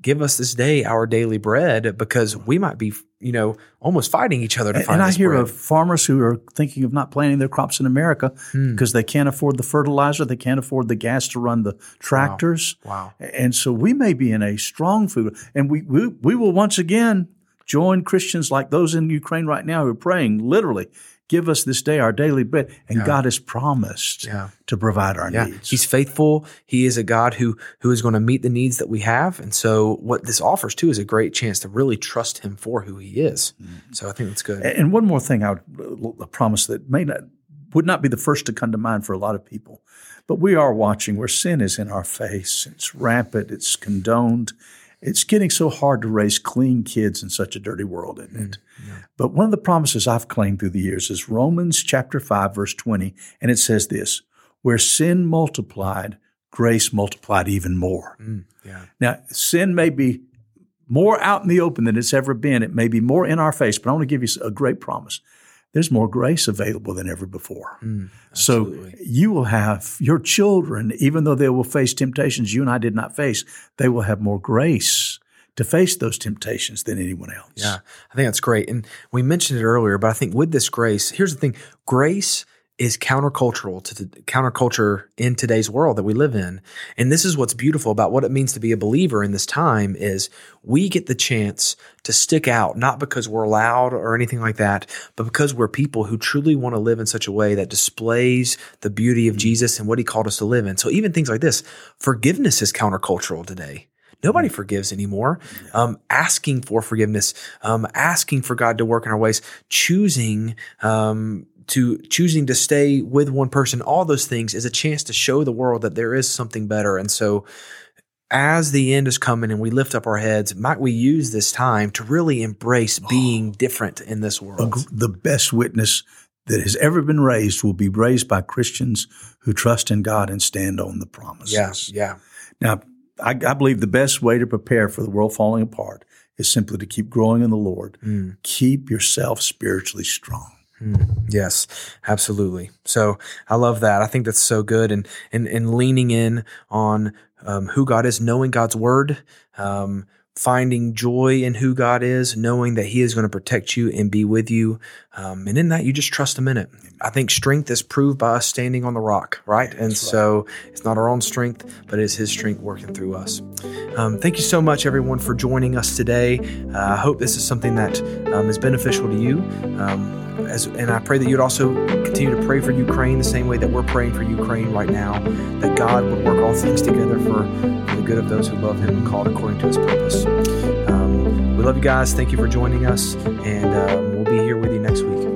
give 0.00 0.22
us 0.22 0.36
this 0.38 0.54
day 0.54 0.84
our 0.84 1.06
daily 1.06 1.38
bread 1.38 1.98
because 1.98 2.36
we 2.36 2.58
might 2.58 2.78
be, 2.78 2.92
you 3.20 3.32
know, 3.32 3.56
almost 3.80 4.10
fighting 4.10 4.40
each 4.42 4.58
other 4.58 4.72
to 4.72 4.78
And, 4.78 4.86
find 4.86 5.00
and 5.02 5.10
I 5.10 5.12
hear 5.12 5.30
bread. 5.30 5.42
of 5.42 5.50
farmers 5.50 6.06
who 6.06 6.20
are 6.22 6.40
thinking 6.54 6.84
of 6.84 6.92
not 6.92 7.10
planting 7.10 7.38
their 7.38 7.48
crops 7.48 7.78
in 7.80 7.86
America 7.86 8.32
Hmm. 8.52 8.72
because 8.72 8.92
they 8.92 9.02
can't 9.04 9.28
afford 9.28 9.58
the 9.58 9.62
fertilizer, 9.62 10.24
they 10.24 10.36
can't 10.36 10.58
afford 10.58 10.88
the 10.88 10.96
gas 10.96 11.28
to 11.28 11.40
run 11.40 11.62
the 11.64 11.74
tractors. 11.98 12.76
Wow. 12.84 13.12
And 13.20 13.54
so 13.54 13.72
we 13.72 13.92
may 13.92 14.14
be 14.14 14.32
in 14.32 14.42
a 14.42 14.56
strong 14.56 15.06
food, 15.08 15.36
and 15.54 15.70
we, 15.70 15.82
we, 15.82 16.06
we 16.08 16.34
will 16.34 16.52
once 16.52 16.78
again 16.78 17.28
join 17.66 18.02
Christians 18.02 18.50
like 18.50 18.70
those 18.70 18.94
in 18.94 19.10
Ukraine 19.10 19.46
right 19.46 19.64
now 19.64 19.84
who 19.84 19.90
are 19.90 19.94
praying, 19.94 20.38
literally, 20.38 20.88
give 21.30 21.48
us 21.48 21.62
this 21.64 21.80
day 21.80 22.00
our 22.00 22.12
daily 22.12 22.42
bread. 22.42 22.66
And 22.88 23.04
God 23.04 23.24
has 23.24 23.38
promised 23.38 24.24
Yeah. 24.26 24.48
to 24.66 24.76
provide 24.76 25.16
our 25.16 25.30
Yeah, 25.30 25.44
needs. 25.46 25.70
he's 25.70 25.84
faithful. 25.84 26.44
He 26.66 26.84
is 26.84 26.96
a 26.98 27.02
God 27.04 27.34
who 27.34 27.56
who 27.82 27.90
is 27.92 28.02
going 28.02 28.14
to 28.14 28.20
meet 28.20 28.42
the 28.42 28.50
needs 28.50 28.78
that 28.78 28.88
we 28.88 29.00
have, 29.00 29.38
and 29.40 29.54
so 29.54 29.96
what 30.02 30.24
this 30.26 30.40
offers 30.40 30.74
too 30.74 30.90
is 30.90 30.98
a 30.98 31.04
great 31.04 31.32
chance 31.32 31.60
to 31.60 31.68
really 31.68 31.96
trust 31.96 32.38
Him 32.38 32.56
for 32.56 32.82
who 32.82 32.98
He 32.98 33.20
is. 33.20 33.54
Mm-hmm. 33.62 33.92
So 33.92 34.08
I 34.08 34.12
think 34.12 34.28
that's 34.30 34.42
good. 34.42 34.62
And 34.62 34.92
one 34.92 35.06
more 35.06 35.20
thing 35.20 35.44
I 35.44 35.54
would 35.78 36.32
promise 36.32 36.66
that 36.66 36.90
may 36.90 37.04
not 37.04 37.20
would 37.74 37.86
not 37.86 38.02
be 38.02 38.08
the 38.08 38.16
first 38.16 38.46
to 38.46 38.52
come 38.52 38.72
to 38.72 38.78
mind 38.78 39.06
for 39.06 39.12
a 39.12 39.18
lot 39.18 39.36
of 39.36 39.44
people, 39.44 39.80
but 40.26 40.40
we 40.40 40.56
are 40.56 40.74
watching 40.74 41.16
where 41.16 41.28
sin 41.28 41.60
is 41.60 41.78
in 41.78 41.88
our 41.88 42.04
face. 42.04 42.66
It's 42.70 42.94
rampant. 42.96 43.50
It's 43.52 43.76
condoned. 43.76 44.52
It's 45.02 45.24
getting 45.24 45.50
so 45.50 45.70
hard 45.70 46.02
to 46.02 46.08
raise 46.08 46.38
clean 46.38 46.82
kids 46.82 47.22
in 47.22 47.30
such 47.30 47.56
a 47.56 47.60
dirty 47.60 47.84
world, 47.84 48.18
isn't 48.18 48.36
it? 48.36 48.58
But 49.16 49.32
one 49.32 49.46
of 49.46 49.50
the 49.50 49.56
promises 49.56 50.06
I've 50.06 50.28
claimed 50.28 50.58
through 50.60 50.70
the 50.70 50.80
years 50.80 51.10
is 51.10 51.28
Romans 51.28 51.82
chapter 51.82 52.20
5, 52.20 52.54
verse 52.54 52.74
20, 52.74 53.14
and 53.40 53.50
it 53.50 53.58
says 53.58 53.88
this 53.88 54.22
where 54.62 54.78
sin 54.78 55.24
multiplied, 55.24 56.18
grace 56.50 56.92
multiplied 56.92 57.48
even 57.48 57.78
more. 57.78 58.16
Mm, 58.20 58.44
yeah, 58.62 58.86
Now, 59.00 59.20
sin 59.28 59.74
may 59.74 59.88
be 59.88 60.20
more 60.86 61.18
out 61.22 61.42
in 61.42 61.48
the 61.48 61.60
open 61.60 61.84
than 61.84 61.96
it's 61.96 62.12
ever 62.12 62.34
been. 62.34 62.62
It 62.62 62.74
may 62.74 62.88
be 62.88 63.00
more 63.00 63.26
in 63.26 63.38
our 63.38 63.52
face, 63.52 63.78
but 63.78 63.88
I 63.88 63.92
want 63.92 64.02
to 64.02 64.06
give 64.06 64.22
you 64.22 64.28
a 64.42 64.50
great 64.50 64.80
promise. 64.80 65.20
There's 65.72 65.90
more 65.90 66.08
grace 66.08 66.48
available 66.48 66.94
than 66.94 67.08
ever 67.08 67.26
before. 67.26 67.76
Hmm, 67.80 68.06
so 68.32 68.90
you 69.00 69.30
will 69.30 69.44
have 69.44 69.96
your 70.00 70.18
children, 70.18 70.92
even 70.98 71.24
though 71.24 71.36
they 71.36 71.48
will 71.48 71.64
face 71.64 71.94
temptations 71.94 72.52
you 72.52 72.62
and 72.62 72.70
I 72.70 72.78
did 72.78 72.94
not 72.94 73.14
face, 73.14 73.44
they 73.76 73.88
will 73.88 74.02
have 74.02 74.20
more 74.20 74.40
grace 74.40 75.20
to 75.56 75.64
face 75.64 75.96
those 75.96 76.18
temptations 76.18 76.84
than 76.84 76.98
anyone 76.98 77.32
else. 77.32 77.52
yeah, 77.54 77.78
I 78.10 78.14
think 78.14 78.26
that's 78.26 78.40
great. 78.40 78.68
And 78.68 78.86
we 79.12 79.22
mentioned 79.22 79.60
it 79.60 79.64
earlier, 79.64 79.98
but 79.98 80.08
I 80.08 80.12
think 80.12 80.34
with 80.34 80.52
this 80.52 80.68
grace, 80.68 81.10
here's 81.10 81.34
the 81.34 81.40
thing: 81.40 81.56
grace 81.86 82.46
is 82.80 82.96
countercultural 82.96 83.84
to 83.84 83.94
the 83.94 84.06
counterculture 84.22 85.04
in 85.18 85.34
today's 85.34 85.68
world 85.68 85.98
that 85.98 86.02
we 86.02 86.14
live 86.14 86.34
in. 86.34 86.62
And 86.96 87.12
this 87.12 87.26
is 87.26 87.36
what's 87.36 87.52
beautiful 87.52 87.92
about 87.92 88.10
what 88.10 88.24
it 88.24 88.30
means 88.30 88.54
to 88.54 88.60
be 88.60 88.72
a 88.72 88.76
believer 88.78 89.22
in 89.22 89.32
this 89.32 89.44
time 89.44 89.94
is 89.94 90.30
we 90.62 90.88
get 90.88 91.04
the 91.04 91.14
chance 91.14 91.76
to 92.04 92.12
stick 92.14 92.48
out, 92.48 92.78
not 92.78 92.98
because 92.98 93.28
we're 93.28 93.46
loud 93.46 93.92
or 93.92 94.14
anything 94.14 94.40
like 94.40 94.56
that, 94.56 94.86
but 95.14 95.24
because 95.24 95.52
we're 95.52 95.68
people 95.68 96.04
who 96.04 96.16
truly 96.16 96.56
want 96.56 96.74
to 96.74 96.80
live 96.80 96.98
in 96.98 97.04
such 97.04 97.26
a 97.26 97.32
way 97.32 97.54
that 97.54 97.68
displays 97.68 98.56
the 98.80 98.88
beauty 98.88 99.28
of 99.28 99.36
Jesus 99.36 99.78
and 99.78 99.86
what 99.86 99.98
he 99.98 100.04
called 100.04 100.26
us 100.26 100.38
to 100.38 100.46
live 100.46 100.64
in. 100.64 100.78
So 100.78 100.88
even 100.88 101.12
things 101.12 101.28
like 101.28 101.42
this, 101.42 101.62
forgiveness 101.98 102.62
is 102.62 102.72
countercultural 102.72 103.44
today. 103.44 103.88
Nobody 104.24 104.48
forgives 104.48 104.90
anymore. 104.90 105.38
Um, 105.74 105.98
asking 106.08 106.62
for 106.62 106.80
forgiveness, 106.80 107.34
um, 107.62 107.86
asking 107.94 108.42
for 108.42 108.54
God 108.54 108.78
to 108.78 108.86
work 108.86 109.04
in 109.04 109.12
our 109.12 109.18
ways, 109.18 109.42
choosing 109.68 110.56
um, 110.82 111.46
to 111.70 111.98
choosing 111.98 112.46
to 112.46 112.54
stay 112.54 113.00
with 113.00 113.28
one 113.28 113.48
person. 113.48 113.80
All 113.80 114.04
those 114.04 114.26
things 114.26 114.54
is 114.54 114.64
a 114.64 114.70
chance 114.70 115.04
to 115.04 115.12
show 115.12 115.44
the 115.44 115.52
world 115.52 115.82
that 115.82 115.94
there 115.94 116.14
is 116.14 116.28
something 116.28 116.68
better. 116.68 116.98
And 116.98 117.10
so, 117.10 117.44
as 118.30 118.70
the 118.70 118.94
end 118.94 119.08
is 119.08 119.18
coming 119.18 119.50
and 119.50 119.60
we 119.60 119.70
lift 119.70 119.94
up 119.94 120.06
our 120.06 120.18
heads, 120.18 120.54
might 120.54 120.78
we 120.78 120.92
use 120.92 121.32
this 121.32 121.50
time 121.50 121.90
to 121.92 122.04
really 122.04 122.42
embrace 122.42 122.98
being 122.98 123.52
different 123.52 124.00
in 124.00 124.20
this 124.20 124.40
world? 124.40 124.86
The 124.92 125.08
best 125.08 125.52
witness 125.52 126.04
that 126.46 126.60
has 126.60 126.76
ever 126.76 127.02
been 127.02 127.20
raised 127.20 127.64
will 127.64 127.72
be 127.72 127.88
raised 127.88 128.28
by 128.28 128.40
Christians 128.40 129.06
who 129.40 129.52
trust 129.52 129.90
in 129.90 130.02
God 130.02 130.30
and 130.30 130.40
stand 130.42 130.80
on 130.80 130.98
the 130.98 131.06
promises. 131.06 131.90
Yeah, 131.92 131.94
yeah. 131.94 132.16
Now, 132.60 132.82
I, 133.22 133.30
I 133.30 133.54
believe 133.54 133.80
the 133.80 133.86
best 133.86 134.22
way 134.22 134.38
to 134.38 134.46
prepare 134.46 134.88
for 134.88 135.02
the 135.02 135.10
world 135.10 135.34
falling 135.34 135.62
apart 135.62 136.04
is 136.38 136.50
simply 136.50 136.78
to 136.78 136.86
keep 136.86 137.10
growing 137.10 137.42
in 137.42 137.50
the 137.50 137.56
Lord. 137.56 137.98
Mm. 138.04 138.36
Keep 138.42 138.90
yourself 138.90 139.42
spiritually 139.42 140.04
strong. 140.04 140.52
Mm. 140.82 141.26
Yes, 141.28 141.66
absolutely. 142.06 142.70
So 142.84 143.18
I 143.48 143.56
love 143.56 143.80
that. 143.80 144.02
I 144.02 144.06
think 144.06 144.24
that's 144.24 144.40
so 144.40 144.62
good, 144.62 144.90
and 144.90 145.06
and 145.30 145.46
and 145.46 145.74
leaning 145.74 146.10
in 146.10 146.44
on 146.70 147.12
um, 147.44 147.66
who 147.68 147.84
God 147.84 148.06
is, 148.06 148.20
knowing 148.20 148.50
God's 148.50 148.76
word, 148.76 149.18
um, 149.58 150.06
finding 150.34 150.94
joy 150.94 151.42
in 151.42 151.54
who 151.54 151.74
God 151.74 152.02
is, 152.02 152.34
knowing 152.34 152.74
that 152.74 152.86
He 152.86 153.02
is 153.02 153.14
going 153.14 153.24
to 153.24 153.28
protect 153.28 153.76
you 153.76 153.90
and 153.90 154.10
be 154.10 154.24
with 154.24 154.50
you. 154.50 154.80
Um, 155.14 155.46
and 155.48 155.58
in 155.58 155.68
that, 155.68 155.84
you 155.84 155.92
just 155.92 156.12
trust 156.12 156.38
Him 156.38 156.48
in 156.48 156.56
it. 156.56 156.70
I 157.02 157.10
think 157.10 157.30
strength 157.30 157.70
is 157.70 157.82
proved 157.82 158.18
by 158.18 158.36
us 158.36 158.46
standing 158.46 158.84
on 158.84 158.94
the 158.94 159.00
rock, 159.00 159.42
right? 159.44 159.72
And 159.74 159.94
so 159.94 160.46
it's 160.68 160.84
not 160.84 160.96
our 160.96 161.10
own 161.10 161.20
strength, 161.20 161.82
but 161.88 161.98
it's 161.98 162.14
His 162.14 162.30
strength 162.30 162.60
working 162.60 162.94
through 162.94 163.16
us. 163.16 163.42
Um, 163.96 164.18
thank 164.18 164.36
you 164.36 164.42
so 164.42 164.62
much, 164.62 164.86
everyone, 164.86 165.18
for 165.18 165.34
joining 165.34 165.76
us 165.76 165.94
today. 165.94 166.38
Uh, 166.72 166.78
I 166.78 166.96
hope 166.96 167.18
this 167.18 167.36
is 167.36 167.46
something 167.46 167.74
that 167.74 168.00
um, 168.32 168.48
is 168.48 168.56
beneficial 168.56 169.08
to 169.08 169.20
you. 169.20 169.40
As, 170.46 170.66
and 170.66 170.90
I 170.90 170.98
pray 170.98 171.18
that 171.18 171.28
you'd 171.28 171.40
also 171.40 171.74
continue 172.04 172.34
to 172.34 172.46
pray 172.46 172.60
for 172.60 172.72
Ukraine 172.72 173.18
the 173.18 173.24
same 173.24 173.46
way 173.46 173.58
that 173.58 173.70
we're 173.70 173.82
praying 173.82 174.14
for 174.14 174.22
Ukraine 174.22 174.70
right 174.70 174.88
now, 174.88 175.18
that 175.60 175.76
God 175.76 176.04
would 176.04 176.24
work 176.24 176.38
all 176.44 176.54
things 176.54 176.82
together 176.82 177.18
for, 177.18 177.44
for 177.88 177.96
the 177.96 178.02
good 178.04 178.18
of 178.18 178.28
those 178.28 178.48
who 178.48 178.56
love 178.56 178.78
Him 178.78 178.90
and 178.90 179.06
called 179.06 179.28
according 179.28 179.58
to 179.60 179.66
His 179.66 179.76
purpose. 179.76 180.26
Um, 180.88 181.56
we 181.56 181.64
love 181.64 181.76
you 181.76 181.82
guys. 181.82 182.12
Thank 182.14 182.32
you 182.32 182.38
for 182.38 182.48
joining 182.48 182.86
us, 182.86 183.14
and 183.14 183.74
um, 183.74 184.14
we'll 184.14 184.24
be 184.24 184.38
here 184.42 184.56
with 184.56 184.72
you 184.72 184.80
next 184.80 185.02
week. 185.02 185.29